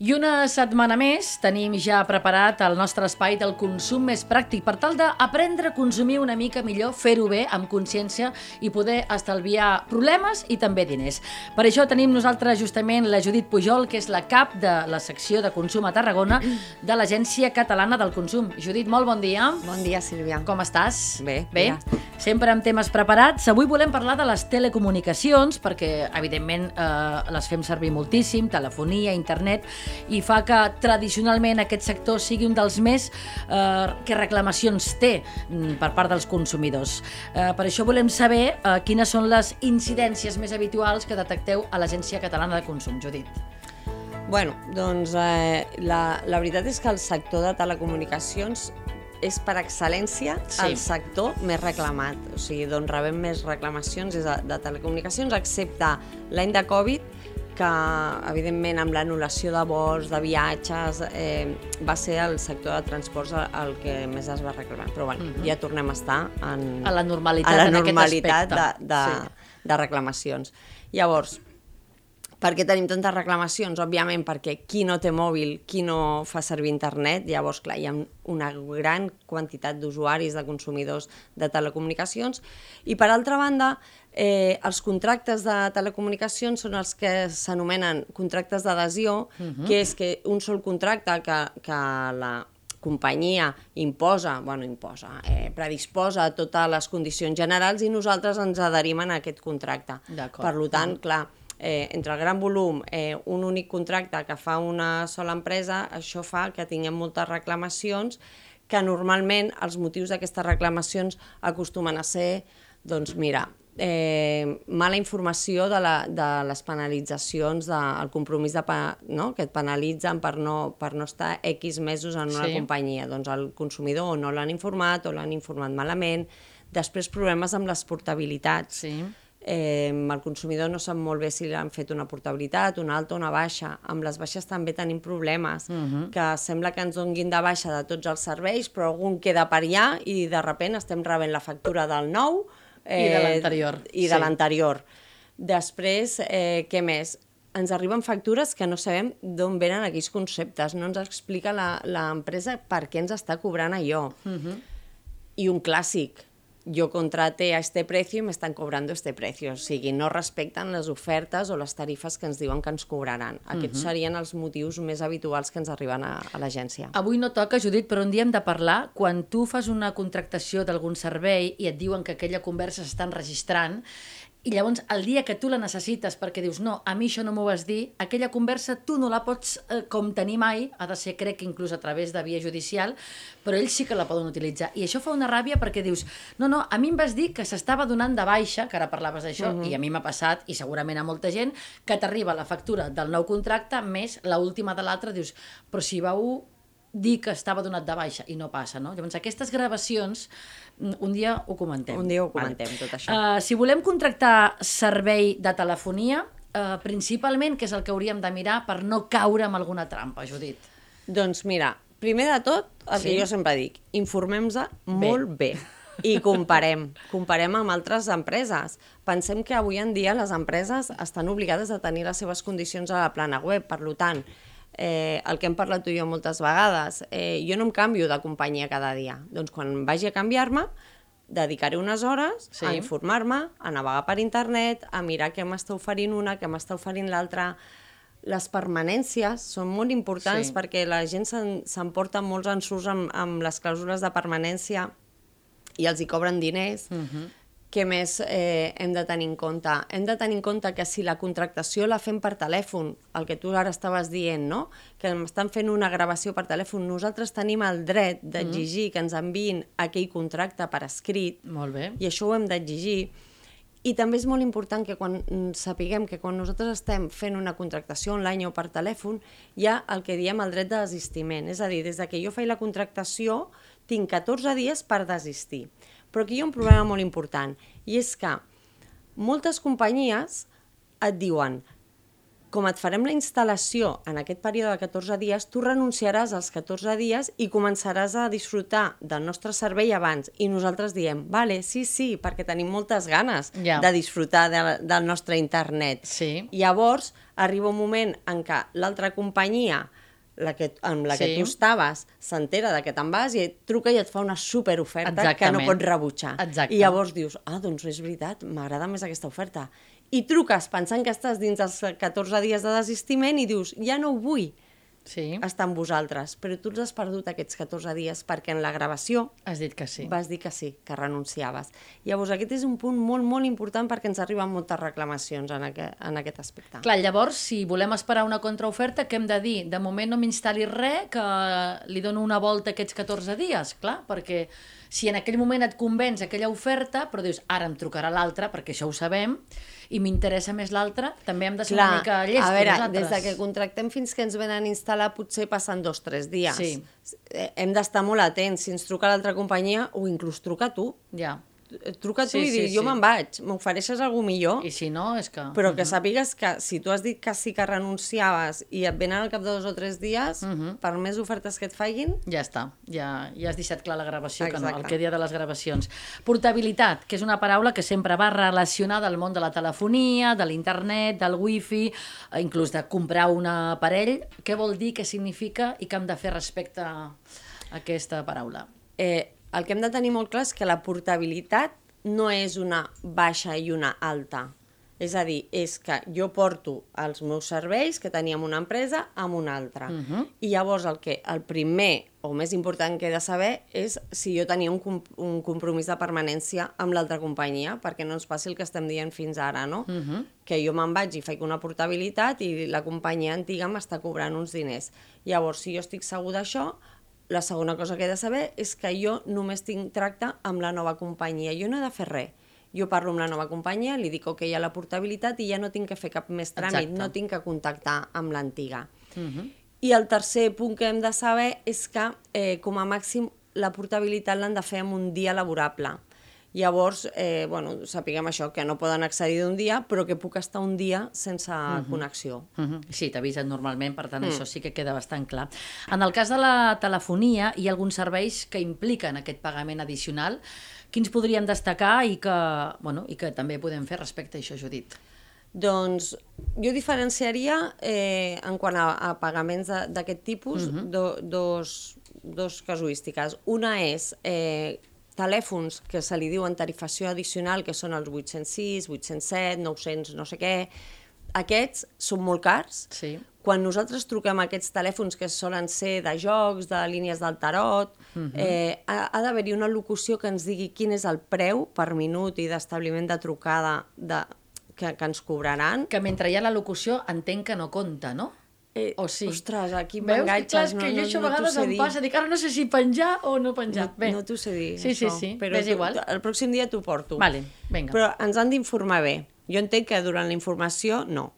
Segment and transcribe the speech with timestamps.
[0.00, 4.78] I una setmana més tenim ja preparat el nostre espai del consum més pràctic per
[4.80, 8.30] tal d'aprendre a consumir una mica millor, fer-ho bé, amb consciència
[8.64, 11.20] i poder estalviar problemes i també diners.
[11.52, 15.42] Per això tenim nosaltres justament la Judit Pujol, que és la cap de la secció
[15.44, 18.48] de consum a Tarragona de l'Agència Catalana del Consum.
[18.56, 19.50] Judit, molt bon dia.
[19.66, 20.40] Bon dia, Sílvia.
[20.48, 21.20] Com estàs?
[21.28, 21.74] Bé, Bé?
[21.74, 22.00] ja.
[22.20, 23.46] Sempre amb temes preparats.
[23.48, 29.64] Avui volem parlar de les telecomunicacions, perquè, evidentment, eh, les fem servir moltíssim, telefonia, internet,
[30.08, 33.10] i fa que tradicionalment aquest sector sigui un dels més
[33.48, 35.12] eh, que reclamacions té
[35.48, 37.00] mm, per part dels consumidors.
[37.34, 41.80] Eh, per això volem saber eh, quines són les incidències més habituals que detecteu a
[41.80, 43.00] l'Agència Catalana de Consum.
[43.00, 43.26] Judit.
[44.30, 48.70] Bueno, doncs eh, la, la veritat és que el sector de telecomunicacions
[49.20, 50.62] és per excel·lència Sí.
[50.64, 52.16] el sector més reclamat.
[52.34, 55.90] O sigui, d'on rebem més reclamacions és de, de telecomunicacions, excepte
[56.30, 57.02] l'any de Covid,
[57.58, 57.70] que
[58.30, 61.56] evidentment amb l'anul·lació de vols, de viatges, eh,
[61.86, 64.88] va ser el sector de transports el, que més es va reclamar.
[64.94, 66.86] Però bueno, ja tornem a estar en, Mhm.
[66.86, 68.84] A la normalitat a la en normalitat de, aspecte.
[68.84, 69.28] de, Sí.
[69.64, 70.52] de reclamacions.
[70.92, 71.40] Llavors,
[72.40, 73.78] per què tenim tantes reclamacions?
[73.78, 77.92] Òbviament perquè qui no té mòbil, qui no fa servir internet, llavors, clar, hi ha
[78.24, 82.40] una gran quantitat d'usuaris, de consumidors de telecomunicacions,
[82.86, 83.78] i per altra banda,
[84.12, 89.28] eh, els contractes de telecomunicacions són els que s'anomenen contractes d'adhesió,
[89.66, 91.82] que és que un sol contracte que, que
[92.18, 92.34] la
[92.80, 99.00] companyia imposa, bueno, imposa, eh, predisposa a totes les condicions generals i nosaltres ens adherim
[99.04, 100.00] a aquest contracte.
[100.40, 101.26] Per tant, clar,
[101.58, 106.24] eh, entre el gran volum, eh, un únic contracte que fa una sola empresa, això
[106.24, 108.18] fa que tinguem moltes reclamacions
[108.66, 112.44] que normalment els motius d'aquestes reclamacions acostumen a ser,
[112.82, 118.64] doncs mira, eh, mala informació de, la, de les penalitzacions, del compromís de,
[119.08, 119.30] no?
[119.34, 122.54] que et penalitzen per no, per no estar X mesos en una Sí.
[122.54, 123.06] companyia.
[123.08, 126.26] Doncs el consumidor o no l'han informat o l'han informat malament.
[126.72, 128.82] Després problemes amb les portabilitats.
[128.84, 129.04] Sí.
[129.42, 133.14] Eh, el consumidor no sap molt bé si li han fet una portabilitat, una alta
[133.14, 133.78] o una baixa.
[133.88, 135.66] Amb les baixes també tenim problemes,
[136.12, 139.62] que sembla que ens donguin de baixa de tots els serveis, però algun queda per
[139.64, 142.44] allà i de sobte estem rebent la factura del nou
[142.90, 144.20] I de l'anterior, I de sí.
[144.20, 144.82] l'anterior.
[145.38, 147.18] Després, eh, què més?
[147.54, 152.58] Ens arriben factures que no sabem d'on venen aquells conceptes, no ens explica la- l'empresa
[152.68, 154.12] per què ens està cobrant allò.
[155.36, 156.20] I un clàssic,
[156.66, 159.54] jo contraté a este precio i m'estan cobrando este precio.
[159.54, 163.40] O sigui, no respecten les ofertes o les tarifes que ens diuen que ens cobraran.
[163.46, 166.90] Aquests serien els motius més habituals que ens arriben a, a l'agència.
[167.00, 170.64] Avui no toca, Judit, però un dia hem de parlar quan tu fas una contractació
[170.64, 173.80] d'algun servei i et diuen que aquella conversa s'està enregistrant
[174.42, 177.32] i llavors el dia que tu la necessites perquè dius no, a mi això no
[177.36, 180.96] m'ho vas dir, aquella conversa tu no la pots eh, com tenir mai, ha de
[180.96, 182.94] ser crec que inclús a través de via judicial,
[183.44, 184.70] però ells sí que la poden utilitzar.
[184.74, 186.06] I això fa una ràbia perquè dius
[186.38, 189.28] no, no, a mi em vas dir que s'estava donant de baixa, que ara parlaves
[189.28, 191.52] d'això, i a mi m'ha passat, i segurament a molta gent,
[191.84, 195.34] que t'arriba la factura del nou contracte més la última de l'altre, dius,
[195.68, 196.40] però si vau
[196.92, 198.94] dir que estava donat de baixa i no passa, no?
[198.94, 200.28] Llavors, aquestes gravacions,
[200.78, 201.98] mm, un dia ho comentem.
[201.98, 203.14] Un dia ho comentem, tot això.
[203.14, 206.24] Uh, si volem contractar servei de telefonia,
[206.54, 210.26] uh, principalment, què és el que hauríem de mirar per no caure en alguna trampa,
[210.26, 210.58] Judit?
[211.06, 213.10] Doncs mira, primer de tot, el Sí.
[213.10, 215.56] que jo sempre dic, informem-nos molt bé.
[216.02, 218.78] I comparem, comparem amb altres empreses.
[219.04, 223.02] Pensem que avui en dia les empreses estan obligades a tenir les seves condicions a
[223.02, 224.24] la plana web, per tant,
[224.78, 228.08] eh, el que hem parlat tu i jo moltes vegades, eh, jo no em canvio
[228.08, 229.18] de companyia cada dia.
[229.30, 230.66] Doncs quan vagi a canviar-me,
[231.28, 232.66] dedicaré unes hores Sí.
[232.66, 237.08] a informar-me, a navegar per internet, a mirar què m'està oferint una, què m'està oferint
[237.08, 237.56] l'altra.
[238.22, 240.52] Les permanències són molt importants Sí.
[240.52, 244.90] perquè la gent s'emporta molts ensurts amb, amb les clàusules de permanència
[245.78, 246.88] i els hi cobren diners.
[247.70, 249.70] Què més eh, hem de tenir en compte?
[249.94, 253.36] Hem de tenir en compte que si la contractació la fem per telèfon, el que
[253.38, 254.64] tu ara estaves dient, no?
[254.98, 259.62] que m'estan fent una gravació per telèfon, nosaltres tenim el dret d'exigir que ens enviïn
[259.78, 261.92] aquell contracte per escrit, Molt bé.
[262.02, 263.12] i això ho hem d'exigir.
[263.86, 267.54] I també és molt important que quan mm, sapiguem que quan nosaltres estem fent una
[267.56, 269.22] contractació online o per telèfon,
[269.56, 271.48] hi ha el que diem el dret de desistiment.
[271.48, 273.46] És a dir, des de que jo faig la contractació,
[273.88, 275.68] tinc 14 dies per desistir.
[276.10, 278.36] Però aquí hi ha un problema molt important, i és que
[279.16, 280.46] moltes companyies
[281.00, 281.60] et diuen
[282.50, 286.96] com et farem la instal·lació en aquest període de 14 dies, tu renunciaràs als 14
[286.98, 290.32] dies i començaràs a disfrutar del nostre servei abans.
[290.42, 293.78] I nosaltres diem, vale, sí, sí, perquè tenim moltes ganes Ja.
[293.80, 296.04] de disfrutar de, del nostre internet.
[296.10, 296.48] Sí.
[296.50, 299.84] Llavors, arriba un moment en què l'altra companyia
[300.40, 301.36] la que, amb la que Sí.
[301.38, 305.34] tu estaves s'entera de que te'n vas i et truca i et fa una superoferta
[305.36, 306.34] que no pots rebutjar.
[306.42, 306.74] Exacte.
[306.74, 309.68] I llavors dius, ah, doncs és veritat, m'agrada més aquesta oferta.
[310.10, 314.10] I truques pensant que estàs dins dels 14 dies de desistiment i dius, ja no
[314.10, 314.50] ho vull
[315.08, 318.70] Sí, estar amb vosaltres, però tu els has perdut aquests 14 dies perquè en la
[318.74, 320.04] gravació has dit que sí.
[320.10, 321.72] vas dir que sí, que renunciaves.
[322.04, 325.96] Llavors, aquest és un punt molt, molt important perquè ens arriben moltes reclamacions en, aquest,
[326.04, 326.82] en aquest aspecte.
[326.84, 329.56] Clar, llavors, si volem esperar una contraoferta, què hem de dir?
[329.72, 331.24] De moment no m'instal·li res, que
[331.88, 334.44] li dono una volta aquests 14 dies, clar, perquè
[334.90, 338.74] si en aquell moment et convenç aquella oferta, però dius, ara em trucarà l'altra, perquè
[338.74, 339.36] això ho sabem,
[339.90, 343.08] i m'interessa més l'altra, també hem de ser una mica llestos a veure, nosaltres.
[343.08, 346.28] des de que contractem fins que ens venen a instal·lar potser passen dos o tres
[346.30, 346.58] dies.
[346.58, 346.82] Sí.
[347.30, 348.66] Eh, Hem d'estar molt atents.
[348.66, 350.92] Si ens truca l'altra companyia, o inclús truca tu.
[351.16, 351.38] Ja,
[352.00, 352.86] Truca tu Sí, i sí, dius, jo sí.
[352.88, 355.44] me'n vaig, m'ofereixes alguna millor, i si no, és que...
[355.56, 359.18] però que sàpigues que si tu has dit que sí que renunciaves i et venen
[359.22, 360.42] al cap de dos o tres dies,
[360.80, 364.46] per més ofertes que et facin, Ja està, ja, ja has deixat clar la gravació,
[364.46, 364.88] que no, el Exacte.
[364.88, 365.90] que dia de les gravacions.
[366.24, 370.46] Portabilitat, que és una paraula que sempre va relacionada al món de la telefonia, de
[370.46, 374.26] l'internet, del wifi, eh, inclús de comprar un aparell.
[374.44, 377.10] Què vol dir, què significa i què hem de fer respecte a
[377.72, 378.66] aquesta paraula?
[379.00, 382.84] eh, el que hem de tenir molt clar és que la portabilitat no és una
[383.02, 384.48] baixa i una alta.
[385.00, 389.06] És a dir, és que jo porto els meus serveis que tenia amb una empresa
[389.16, 389.88] amb una altra.
[389.88, 390.26] Uh -huh.
[390.40, 394.38] I llavors el que el primer o més important que he de saber és si
[394.38, 398.50] jo tenia un, com un compromís de permanència amb l'altra companyia, perquè no ens passi
[398.50, 399.86] el que estem dient fins ara, no?
[399.88, 400.26] Uh -huh.
[400.44, 404.52] Que jo me'n vaig i faig una portabilitat i la companyia antiga m'està cobrant uns
[404.52, 404.92] diners.
[405.24, 406.74] Llavors, si jo estic segur d'això,
[407.30, 410.72] la segona cosa que he de saber és que jo només tinc tracte amb la
[410.74, 411.54] nova companyia.
[411.54, 412.32] Jo no he de fer res.
[412.74, 415.58] Jo parlo amb la nova companyia, li dic que hi ha la portabilitat i ja
[415.58, 416.98] no tinc que fer cap més tràmit, Exacte.
[416.98, 418.88] no tinc que contactar amb l'antiga.
[419.14, 419.50] Uh -huh.
[419.80, 423.72] I el tercer punt que hem de saber és que, eh, com a màxim, la
[423.72, 425.98] portabilitat l'han de fer en un dia laborable.
[426.52, 430.58] Llavors, eh, bueno, sapiguem això, que no poden accedir d'un dia, però que puc estar
[430.60, 431.88] un dia sense uh -huh.
[431.88, 432.44] connexió.
[432.56, 432.80] Uh -huh.
[432.90, 434.28] Sí, t'avisen normalment, per tant, mm.
[434.28, 435.48] això sí que queda bastant clar.
[435.92, 440.40] En el cas de la telefonia, hi ha alguns serveis que impliquen aquest pagament addicional.
[440.90, 444.94] Quins podríem destacar i que, bueno, i que també podem fer respecte a això, Judit?
[445.52, 446.16] Doncs
[446.56, 450.90] jo diferenciaria eh, en quant a, a pagaments d'aquest tipus uh -huh.
[450.90, 453.38] do, dos, dos casuístiques.
[453.46, 454.80] Una és eh,
[455.18, 460.38] telèfons que se li diuen tarifació addicional, que són els 806, 807, 900, no sé
[460.40, 460.54] què.
[461.40, 462.86] Aquests són molt cars.
[462.94, 463.14] Sí.
[463.40, 467.94] Quan nosaltres truquem a aquests telèfons que solen ser de jocs, de línies del tarot,
[468.14, 468.32] uh -huh.
[468.34, 472.38] eh, ha, ha d'haver-hi una locució que ens digui quin és el preu per minut
[472.38, 474.24] i d'establiment de trucada de,
[474.74, 475.86] que, que ens cobraran.
[475.86, 478.32] Que mentre hi ha la locució entenc que no compta, no?
[478.74, 479.26] Eh, O sí?
[479.26, 480.20] Ostres, aquí Veus?
[480.20, 480.50] m'enganxes.
[480.52, 482.50] Clar, és que jo això a vegades t'ho sé em passa, dic, ara no sé
[482.54, 483.88] si penjar o no penjar.
[483.90, 484.12] No, Bé.
[484.12, 485.98] no t'ho sé dir, Sí, sí, això, sí, però ves tu- igual.
[486.06, 487.18] El pròxim dia t'ho porto.
[487.18, 487.92] Vale, vinga.
[487.92, 489.26] Però ens han d'informar bé.
[489.50, 491.32] Jo entenc que durant la informació, no.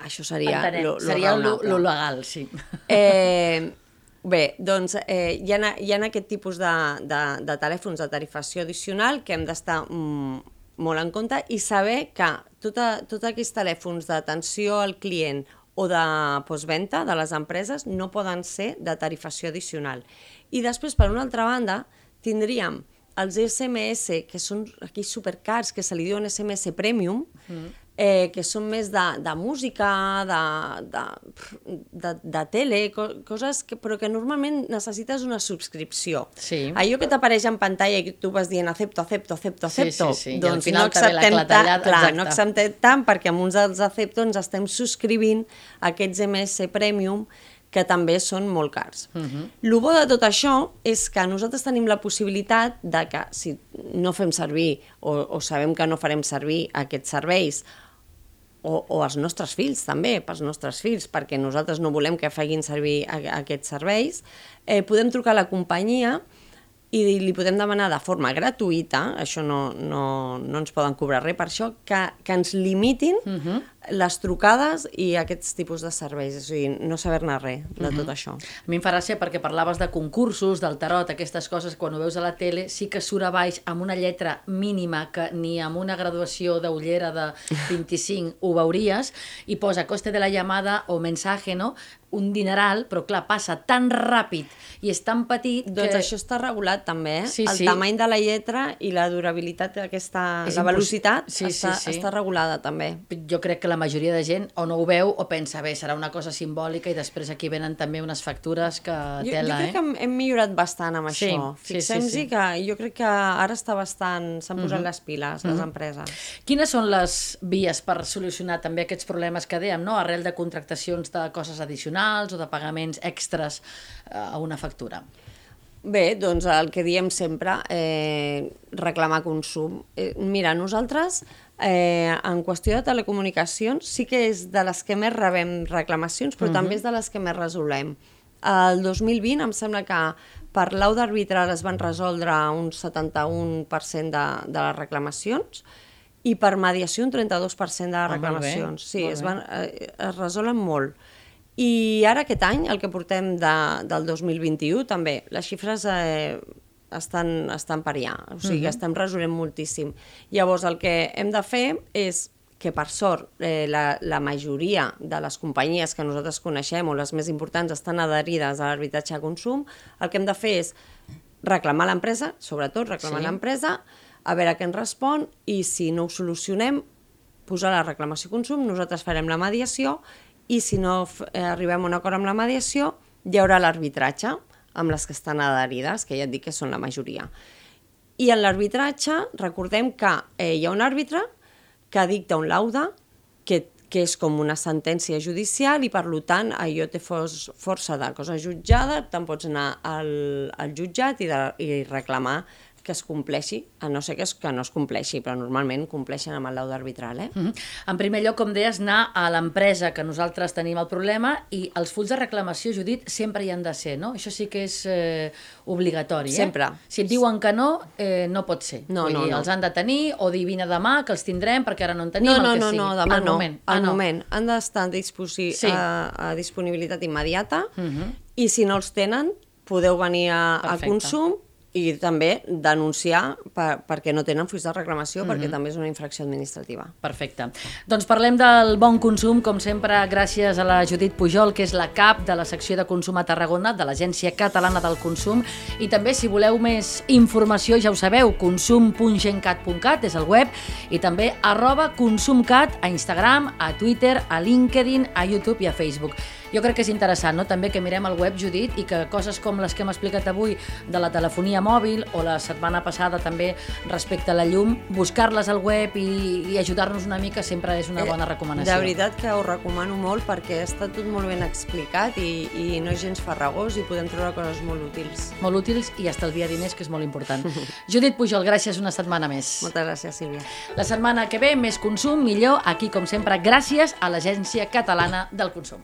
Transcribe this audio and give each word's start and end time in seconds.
Això 0.00 0.24
seria 0.24 0.56
Entenem. 0.58 0.82
lo, 0.82 0.94
lo 0.94 1.00
Seria 1.00 1.36
lo, 1.36 1.60
lo 1.62 1.78
legal, 1.78 2.24
sí. 2.24 2.48
Eh, 2.88 3.70
bé, 4.22 4.54
doncs 4.58 4.96
eh, 5.06 5.38
hi, 5.44 5.52
ha, 5.52 5.74
hi 5.78 5.92
ha 5.92 5.98
aquest 6.06 6.26
tipus 6.26 6.56
de, 6.58 6.72
de, 7.04 7.20
de 7.44 7.56
telèfons 7.60 8.00
de 8.00 8.08
tarifació 8.08 8.62
addicional 8.64 9.22
que 9.22 9.34
hem 9.36 9.44
d'estar 9.44 9.82
mm, 9.90 10.40
molt 10.78 11.00
en 11.00 11.10
compte 11.14 11.44
i 11.54 11.58
saber 11.62 12.10
que 12.16 12.30
tota, 12.60 13.02
tots 13.06 13.24
aquells 13.28 13.52
telèfons 13.54 14.08
d'atenció 14.08 14.80
al 14.80 14.96
client 14.98 15.44
o 15.74 15.86
de 15.90 16.04
postventa 16.48 17.04
de 17.04 17.16
les 17.18 17.32
empreses 17.34 17.86
no 17.86 18.10
poden 18.14 18.44
ser 18.46 18.74
de 18.78 18.94
tarifació 18.96 19.50
addicional. 19.50 20.04
I 20.54 20.62
després, 20.62 20.94
per 20.94 21.10
una 21.10 21.24
altra 21.26 21.46
banda, 21.48 21.82
tindríem 22.22 22.82
els 23.20 23.38
SMS, 23.38 24.24
que 24.30 24.40
són 24.42 24.64
aquells 24.82 25.10
supercars, 25.14 25.72
que 25.74 25.82
se 25.86 25.94
li 25.94 26.06
diuen 26.08 26.26
SMS 26.30 26.74
Premium, 26.74 27.24
mm. 27.46 27.83
Eh, 27.96 28.30
que 28.34 28.42
són 28.42 28.66
més 28.70 28.90
de, 28.90 29.02
de 29.22 29.34
música, 29.38 29.88
de, 30.26 30.40
de, 30.90 31.04
de, 31.92 32.12
de 32.36 32.42
tele, 32.50 32.80
co 32.94 33.06
coses 33.26 33.62
que, 33.66 33.78
però 33.78 33.98
que 34.00 34.10
normalment 34.10 34.64
necessites 34.72 35.22
una 35.26 35.38
subscripció. 35.42 36.26
Sí. 36.34 36.72
Allò 36.74 36.98
que 36.98 37.08
t'apareix 37.10 37.46
en 37.50 37.58
pantalla 37.62 38.02
i 38.02 38.16
tu 38.18 38.32
vas 38.34 38.50
dient 38.50 38.68
acepto, 38.70 39.04
acepto, 39.04 39.38
Sí, 39.38 39.66
acepto, 39.66 40.12
sí, 40.12 40.22
sí. 40.22 40.34
Al 40.34 40.42
doncs 40.42 40.70
no 40.74 40.84
acceptem 40.88 41.38
tant, 41.46 41.48
clar, 41.48 41.78
exacte. 41.78 42.12
no 42.18 42.26
acceptem 42.26 42.76
tant 42.82 43.06
perquè 43.06 43.30
amb 43.30 43.46
uns 43.46 43.54
dels 43.58 43.82
acepto 43.84 44.26
ens 44.26 44.38
estem 44.40 44.66
subscrivint 44.66 45.44
a 45.80 45.92
aquests 45.92 46.24
MS 46.26 46.70
Premium 46.74 47.26
que 47.74 47.82
també 47.86 48.20
són 48.22 48.46
molt 48.54 48.70
cars. 48.74 49.08
Uh 49.14 49.22
-huh. 49.22 49.44
El 49.62 49.80
bo 49.82 49.92
de 49.92 50.06
tot 50.06 50.22
això 50.22 50.70
és 50.84 51.10
que 51.10 51.26
nosaltres 51.26 51.62
tenim 51.62 51.86
la 51.86 52.00
possibilitat 52.00 52.78
de 52.82 53.08
que 53.08 53.26
si 53.30 53.58
no 53.94 54.12
fem 54.12 54.30
servir 54.32 54.80
o, 55.00 55.12
o 55.36 55.40
sabem 55.40 55.74
que 55.74 55.86
no 55.86 55.96
farem 55.96 56.22
servir 56.22 56.70
aquests 56.72 57.10
serveis 57.10 57.64
o, 58.64 58.80
o 58.88 59.02
els 59.04 59.18
nostres 59.20 59.54
fills 59.54 59.84
també, 59.86 60.16
pels 60.24 60.40
nostres 60.44 60.80
fills, 60.82 61.06
perquè 61.12 61.38
nosaltres 61.40 61.80
no 61.84 61.92
volem 61.94 62.16
que 62.20 62.32
facin 62.32 62.64
servir 62.66 63.04
aquests 63.12 63.76
serveis, 63.76 64.22
eh, 64.66 64.80
podem 64.82 65.12
trucar 65.12 65.36
a 65.36 65.42
la 65.42 65.48
companyia 65.52 66.18
i 66.94 67.18
li 67.18 67.32
podem 67.34 67.58
demanar 67.58 67.88
de 67.90 67.98
forma 68.02 68.30
gratuïta, 68.36 69.14
això 69.18 69.42
no, 69.42 69.72
no, 69.74 70.38
no 70.38 70.60
ens 70.62 70.74
poden 70.74 70.94
cobrar 70.98 71.24
res 71.24 71.36
per 71.38 71.48
això, 71.48 71.72
que, 71.86 72.00
que 72.22 72.36
ens 72.36 72.54
limitin 72.54 73.18
uh 73.24 73.32
-huh. 73.34 73.62
les 73.90 74.18
trucades 74.20 74.86
i 74.92 75.16
aquests 75.16 75.54
tipus 75.54 75.82
de 75.82 75.90
serveis, 75.90 76.34
és 76.34 76.50
a 76.50 76.54
dir, 76.54 76.68
no 76.80 76.96
saber-ne 76.96 77.38
res 77.38 77.62
de 77.68 77.88
uh 77.88 77.90
-huh. 77.90 77.96
tot 77.96 78.08
això. 78.08 78.32
A 78.34 78.66
mi 78.66 78.76
em 78.76 78.82
fa 78.82 78.92
gràcia 78.92 79.18
perquè 79.18 79.40
parlaves 79.40 79.78
de 79.78 79.90
concursos, 79.90 80.60
del 80.60 80.78
tarot, 80.78 81.10
aquestes 81.10 81.48
coses, 81.48 81.76
quan 81.76 81.94
ho 81.94 81.98
veus 81.98 82.16
a 82.16 82.20
la 82.20 82.36
tele, 82.36 82.68
sí 82.68 82.88
que 82.88 83.00
surt 83.00 83.24
a 83.24 83.30
baix 83.30 83.60
amb 83.64 83.82
una 83.82 83.96
lletra 83.96 84.42
mínima 84.46 85.10
que 85.10 85.30
ni 85.32 85.60
amb 85.60 85.76
una 85.76 85.96
graduació 85.96 86.60
d'ullera 86.60 87.10
de 87.12 87.32
25 87.70 88.36
ho 88.40 88.54
veuries, 88.54 89.12
i 89.46 89.56
posa 89.56 89.86
coste 89.86 90.12
de 90.12 90.20
la 90.20 90.28
llamada 90.28 90.84
o 90.86 91.00
mensaje, 91.00 91.54
no? 91.54 91.74
un 92.14 92.32
dineral, 92.32 92.86
però 92.90 93.04
clar, 93.08 93.24
passa 93.28 93.56
tan 93.68 93.90
ràpid 93.92 94.50
i 94.84 94.92
és 94.92 95.02
tan 95.06 95.24
petit 95.30 95.66
doncs 95.68 95.92
que... 95.92 96.00
això 96.00 96.18
està 96.20 96.38
regulat 96.40 96.83
també, 96.84 97.18
eh? 97.24 97.26
Sí, 97.28 97.44
el 97.48 97.56
sí. 97.56 97.64
tamany 97.68 97.96
de 97.98 98.06
la 98.08 98.18
lletra 98.20 98.76
i 98.80 98.90
la 98.94 99.08
durabilitat 99.10 99.74
d'aquesta, 99.80 100.44
És 100.48 100.56
la 100.56 100.64
velocitat 100.66 101.28
Sí, 101.28 101.44
sí, 101.46 101.52
està, 101.52 101.74
sí. 101.80 101.90
està 101.92 102.10
regulada 102.12 102.60
també. 102.62 102.98
jo 103.30 103.40
crec 103.40 103.60
que 103.60 103.68
la 103.68 103.76
majoria 103.76 104.14
de 104.14 104.22
gent 104.24 104.48
o 104.56 104.66
no 104.66 104.76
ho 104.76 104.86
veu 104.86 105.08
o 105.16 105.28
pensa, 105.28 105.62
bé, 105.62 105.74
serà 105.74 105.94
una 105.96 106.10
cosa 106.10 106.32
simbòlica 106.32 106.90
i 106.90 106.94
després 106.94 107.30
aquí 107.30 107.48
venen 107.48 107.76
també 107.76 108.02
unes 108.02 108.22
factures 108.22 108.80
que 108.80 108.92
Jo, 108.92 109.24
jo 109.24 109.30
tela, 109.30 109.56
crec 109.58 109.68
eh? 109.68 109.72
que 109.72 109.78
hem, 109.78 109.94
hem 110.06 110.16
millorat 110.16 110.54
bastant 110.54 110.96
amb 110.96 111.10
Sí, 111.10 111.26
això. 111.32 111.54
sí, 111.56 111.66
sí, 111.66 111.74
Fixem-s'hi 111.74 112.24
sí. 112.24 112.28
que 112.28 112.44
jo 112.68 112.76
crec 112.76 112.94
que 113.00 113.04
ara 113.04 113.54
està 113.54 113.74
bastant... 113.74 114.40
s'han 114.44 114.60
posat 114.62 114.82
les 114.82 115.00
piles, 115.00 115.44
les 115.44 115.60
empreses. 115.60 116.10
Quines 116.44 116.70
són 116.70 116.90
les 116.90 117.38
vies 117.42 117.80
per 117.82 118.04
solucionar 118.04 118.60
també 118.60 118.82
aquests 118.84 119.04
problemes 119.08 119.46
que 119.46 119.58
dèiem, 119.60 119.82
no? 119.84 119.96
arrel 119.98 120.22
de 120.24 120.34
contractacions 120.34 121.10
de 121.12 121.30
coses 121.32 121.60
addicionals 121.60 122.32
o 122.32 122.38
de 122.38 122.46
pagaments 122.46 123.00
extras 123.02 123.62
eh, 124.10 124.18
a 124.18 124.38
una 124.38 124.56
factura? 124.56 125.02
Bé, 125.84 126.14
doncs 126.16 126.46
el 126.48 126.70
que 126.72 126.82
diem 126.82 127.10
sempre, 127.12 127.58
eh, 127.68 128.54
reclamar 128.72 129.22
consum. 129.22 129.82
Eh, 129.96 130.14
mira, 130.16 130.54
nosaltres, 130.56 131.24
eh, 131.60 132.16
en 132.24 132.42
qüestió 132.42 132.74
de 132.78 132.82
telecomunicacions, 132.82 133.84
sí 133.84 134.06
que 134.06 134.30
és 134.30 134.50
de 134.50 134.64
les 134.64 134.82
que 134.82 134.96
més 134.96 135.12
rebem 135.12 135.66
reclamacions, 135.68 136.38
però 136.38 136.48
uh 136.48 136.50
-huh. 136.50 136.54
també 136.54 136.76
és 136.76 136.82
de 136.82 136.90
les 136.90 137.10
que 137.10 137.18
més 137.18 137.36
resolem. 137.36 137.96
El 138.42 138.82
2020 138.82 139.42
em 139.42 139.52
sembla 139.52 139.84
que 139.84 140.14
per 140.52 140.72
lauda 140.72 141.02
arbitral 141.02 141.50
es 141.50 141.62
van 141.62 141.78
resoldre 141.78 142.32
un 142.50 142.70
71% 142.70 144.10
de, 144.10 144.52
de 144.52 144.60
les 144.60 144.76
reclamacions 144.76 145.64
i 146.22 146.36
per 146.36 146.56
mediació 146.56 147.04
un 147.04 147.12
32% 147.12 147.90
de 147.90 147.90
les 147.90 147.94
Ah, 147.94 148.08
molt 148.08 148.10
bé, 148.10 148.16
reclamacions. 148.16 148.82
Sí, 148.82 149.02
molt 149.02 149.12
es, 149.12 149.20
bé. 149.20 149.26
van, 149.26 149.42
eh, 149.50 149.88
es 149.98 150.16
resolen 150.16 150.56
molt. 150.56 150.94
I 151.56 152.04
ara 152.08 152.24
aquest 152.24 152.42
any, 152.42 152.66
el 152.66 152.80
que 152.82 152.90
portem 152.90 153.36
de, 153.38 153.54
del 153.90 154.06
2021, 154.08 154.84
també, 154.90 155.20
les 155.30 155.46
xifres 155.46 155.84
eh, 155.86 156.40
estan, 156.94 157.50
estan 157.54 157.84
per 157.86 157.94
allà, 157.94 158.14
o 158.34 158.38
sigui, 158.40 158.64
uh 158.64 158.66
-huh. 158.66 158.74
estem 158.74 158.94
resolent 158.94 159.30
moltíssim. 159.30 159.92
Llavors, 160.30 160.64
el 160.64 160.78
que 160.78 161.12
hem 161.14 161.30
de 161.30 161.42
fer 161.42 161.76
és 161.92 162.30
que, 162.58 162.72
per 162.72 162.88
sort, 162.88 163.28
eh, 163.40 163.66
la, 163.68 163.98
la 164.00 164.20
majoria 164.20 164.94
de 164.98 165.20
les 165.20 165.38
companyies 165.38 165.94
que 165.94 166.04
nosaltres 166.04 166.40
coneixem, 166.40 166.88
o 166.88 166.94
les 166.94 167.12
més 167.12 167.28
importants, 167.28 167.72
estan 167.72 168.00
adherides 168.00 168.60
a 168.60 168.70
l'arbitratge 168.70 169.14
a 169.14 169.20
consum, 169.20 169.64
el 170.00 170.10
que 170.10 170.18
hem 170.18 170.26
de 170.26 170.34
fer 170.34 170.58
és 170.58 170.74
reclamar 171.42 171.86
l'empresa, 171.86 172.34
sobretot 172.38 172.88
reclamar 172.88 173.20
Sí. 173.20 173.26
l'empresa, 173.26 173.82
a 174.24 174.34
veure 174.34 174.56
què 174.56 174.64
ens 174.64 174.76
respon, 174.76 175.28
i 175.44 175.62
si 175.62 175.90
no 175.92 176.04
ho 176.04 176.08
solucionem, 176.08 176.82
posar 177.44 177.70
la 177.70 177.82
reclamació 177.82 178.30
consum, 178.30 178.66
nosaltres 178.66 179.04
farem 179.04 179.28
la 179.28 179.36
mediació 179.36 180.00
i 180.48 180.60
si 180.60 180.78
no 180.78 181.02
eh, 181.32 181.42
arribem 181.42 181.84
a 181.84 181.88
un 181.88 181.96
acord 181.96 182.18
amb 182.18 182.28
la 182.28 182.36
mediació, 182.36 182.92
hi 183.24 183.40
haurà 183.40 183.60
l'arbitratge 183.60 184.34
amb 184.74 184.90
les 184.90 185.06
que 185.06 185.14
estan 185.14 185.40
adherides, 185.40 186.04
que 186.04 186.18
ja 186.18 186.26
et 186.26 186.32
dic 186.32 186.48
que 186.48 186.52
són 186.52 186.72
la 186.74 186.80
majoria. 186.82 187.28
I 188.18 188.30
en 188.30 188.42
l'arbitratge 188.42 189.16
recordem 189.40 189.92
que 189.98 190.12
eh, 190.38 190.54
hi 190.58 190.66
ha 190.66 190.74
un 190.74 190.82
àrbitre 190.84 191.22
que 191.90 192.06
dicta 192.10 192.36
un 192.36 192.48
laude 192.50 192.84
que, 193.46 193.64
que 193.90 194.04
és 194.04 194.16
com 194.18 194.38
una 194.42 194.56
sentència 194.58 195.20
judicial 195.22 195.84
i 195.86 195.90
per 195.90 196.04
tant 196.26 196.52
allò 196.58 196.86
té 196.90 197.00
força 197.00 197.98
de 197.98 198.12
cosa 198.14 198.36
jutjada, 198.36 199.02
te'n 199.10 199.26
pots 199.26 199.46
anar 199.46 199.78
al, 199.82 200.50
al 200.58 200.74
jutjat 200.74 201.22
i, 201.22 201.30
de, 201.30 201.40
i 201.58 201.82
reclamar 201.88 202.44
que 202.84 202.92
es 202.92 203.00
compleixi, 203.02 203.62
a 203.80 203.88
no 203.88 204.02
ser 204.04 204.14
que, 204.14 204.22
es, 204.22 204.34
que 204.36 204.52
no 204.52 204.60
es 204.62 204.68
compleixi, 204.70 205.22
però 205.24 205.32
normalment 205.40 205.86
compleixen 205.88 206.34
amb 206.36 206.50
el 206.50 206.54
laude 206.58 206.74
arbitral, 206.76 207.18
eh? 207.24 207.30
Mhm. 207.34 207.54
En 207.88 207.96
primer 207.96 208.20
lloc, 208.22 208.36
com 208.36 208.52
deies, 208.52 208.78
anar 208.78 209.08
a 209.16 209.30
l'empresa 209.32 209.94
que 209.96 210.04
nosaltres 210.04 210.52
tenim 210.54 210.76
el 210.78 210.86
problema 210.86 211.46
i 211.50 211.70
els 211.80 211.90
fulls 211.96 212.10
de 212.12 212.16
reclamació, 212.20 212.74
Judit, 212.76 213.08
sempre 213.08 213.42
hi 213.46 213.50
han 213.50 213.62
de 213.64 213.72
ser, 213.74 213.96
no? 213.98 214.12
Això 214.14 214.30
sí 214.30 214.46
que 214.52 214.64
és 214.68 214.82
eh, 214.86 215.32
obligatori, 215.66 216.28
eh? 216.30 216.36
Sempre. 216.36 216.68
Si 216.88 217.02
et 217.02 217.08
diuen 217.08 217.40
que 217.40 217.52
no, 217.56 217.80
eh, 217.96 218.26
no 218.30 218.44
pot 218.46 218.62
ser. 218.62 218.82
No, 218.88 219.04
Vull 219.04 219.12
no, 219.14 219.22
dir, 219.24 219.30
no. 219.32 219.38
Els 219.38 219.48
han 219.48 219.60
de 219.64 219.70
tenir 219.70 220.14
o 220.18 220.30
dir 220.30 220.44
vine 220.46 220.66
demà, 220.68 221.04
que 221.04 221.12
els 221.16 221.24
tindrem 221.24 221.64
perquè 221.64 221.84
ara 221.88 221.94
no 221.94 222.04
en 222.04 222.10
tenim, 222.12 222.30
No, 222.32 222.38
no, 222.42 222.52
el 222.52 222.58
que 222.58 222.60
no, 222.60 222.70
sigui. 222.70 222.78
no, 222.82 222.90
demà 223.00 223.14
al 223.16 223.24
no. 223.24 223.32
Moment. 223.32 223.60
Al 223.66 223.76
Ah, 223.78 223.80
no. 223.80 223.90
moment. 223.92 224.22
Han 224.30 224.46
d'estar 224.46 224.90
disposi... 224.90 225.52
Sí. 225.54 225.68
a, 225.70 226.10
a 226.30 226.34
disponibilitat 226.34 227.02
immediata 227.02 227.64
Mhm. 227.76 228.12
i 228.36 228.48
si 228.48 228.64
no 228.66 228.76
els 228.76 228.92
tenen, 228.92 229.32
podeu 229.64 229.96
venir 229.96 230.28
a, 230.30 230.56
a 230.60 230.76
consum 230.78 231.36
i 231.74 231.92
també 231.98 232.42
denunciar 232.46 233.36
per, 233.52 233.80
perquè 233.86 234.12
no 234.14 234.22
tenen 234.24 234.46
fulls 234.48 234.62
de 234.62 234.72
reclamació, 234.72 235.24
Mhm. 235.24 235.30
perquè 235.30 235.50
també 235.50 235.70
és 235.70 235.76
una 235.76 235.88
infracció 235.88 236.24
administrativa. 236.24 236.86
Perfecte. 237.00 237.50
Doncs 237.86 238.06
parlem 238.06 238.36
del 238.36 238.76
bon 238.78 238.98
consum, 238.98 239.42
com 239.42 239.58
sempre, 239.60 239.94
gràcies 240.08 240.58
a 240.58 240.64
la 240.64 240.84
Judit 240.86 241.12
Pujol, 241.14 241.52
que 241.52 241.64
és 241.64 241.72
la 241.74 241.88
cap 241.92 242.24
de 242.24 242.36
la 242.36 242.44
secció 242.44 242.76
de 242.76 242.86
consum 242.86 243.16
a 243.18 243.24
Tarragona, 243.24 243.72
de 243.72 243.84
l'Agència 243.84 244.34
Catalana 244.36 244.80
del 244.80 244.96
Consum, 244.98 245.42
i 245.80 245.88
també, 245.88 246.14
si 246.14 246.28
voleu 246.28 246.58
més 246.58 247.02
informació, 247.08 247.76
ja 247.80 247.90
ho 247.90 247.96
sabeu, 247.96 248.36
consum.gencat.cat 248.38 250.04
és 250.04 250.14
el 250.14 250.24
web, 250.24 250.48
i 250.90 250.98
també 250.98 251.34
arroba 251.42 251.90
consumcat 251.96 252.78
a 252.82 252.88
Instagram, 252.88 253.54
a 253.58 253.72
Twitter, 253.76 254.22
a 254.28 254.40
LinkedIn, 254.40 255.08
a 255.14 255.24
YouTube 255.26 255.64
i 255.64 255.66
a 255.66 255.72
Facebook. 255.72 256.14
Jo 256.54 256.62
crec 256.62 256.76
que 256.78 256.84
és 256.84 256.90
interessant, 256.92 257.34
no?, 257.34 257.44
també 257.50 257.66
que 257.74 257.80
mirem 257.82 258.06
el 258.06 258.14
web, 258.14 258.36
Judit, 258.38 258.76
i 258.78 258.84
que 258.86 259.00
coses 259.10 259.40
com 259.42 259.58
les 259.58 259.74
que 259.74 259.82
hem 259.82 259.90
explicat 259.90 260.28
avui 260.30 260.54
de 260.86 261.00
la 261.02 261.10
telefonia 261.10 261.58
mòbil 261.64 262.04
o 262.14 262.22
la 262.22 262.36
setmana 262.38 262.84
passada 262.84 263.18
també 263.18 263.48
respecte 263.90 264.30
a 264.30 264.36
la 264.38 264.44
llum, 264.46 264.76
buscar-les 264.94 265.48
al 265.50 265.58
web 265.64 265.96
i, 265.98 266.06
i 266.54 266.58
ajudar-nos 266.60 267.08
una 267.08 267.18
mica 267.18 267.42
sempre 267.42 267.74
és 267.80 267.88
una 267.90 268.04
bona 268.06 268.28
recomanació. 268.28 268.70
De 268.70 268.84
veritat 268.84 269.16
que 269.18 269.32
ho 269.34 269.42
recomano 269.42 269.96
molt 269.98 270.22
perquè 270.28 270.60
està 270.62 270.86
tot 270.94 271.08
molt 271.10 271.26
ben 271.30 271.42
explicat 271.42 272.20
i, 272.22 272.46
i 272.54 272.82
no 272.84 272.92
és 272.94 273.02
gens 273.02 273.22
farragós 273.24 273.80
i 273.80 273.86
podem 273.88 274.06
treure 274.12 274.30
coses 274.36 274.62
molt 274.68 274.84
útils. 274.92 275.32
Molt 275.42 275.58
útils 275.64 275.90
i 275.98 276.06
estalviar 276.12 276.48
diners, 276.52 276.76
que 276.78 276.86
és 276.86 276.92
molt 276.92 277.06
important. 277.06 277.42
Judit 277.92 278.14
Pujol, 278.20 278.46
gràcies 278.46 278.78
una 278.78 278.94
setmana 278.94 279.30
més. 279.32 279.56
Moltes 279.66 279.88
gràcies, 279.88 280.22
Sílvia. 280.22 280.44
La 280.78 280.86
setmana 280.86 281.26
que 281.26 281.42
ve, 281.42 281.54
més 281.58 281.80
consum, 281.82 282.22
millor, 282.22 282.62
aquí 282.64 282.92
com 282.94 283.10
sempre, 283.10 283.40
gràcies 283.42 283.98
a 283.98 284.12
l'Agència 284.12 284.70
Catalana 284.70 285.26
del 285.34 285.50
Consum. 285.50 285.82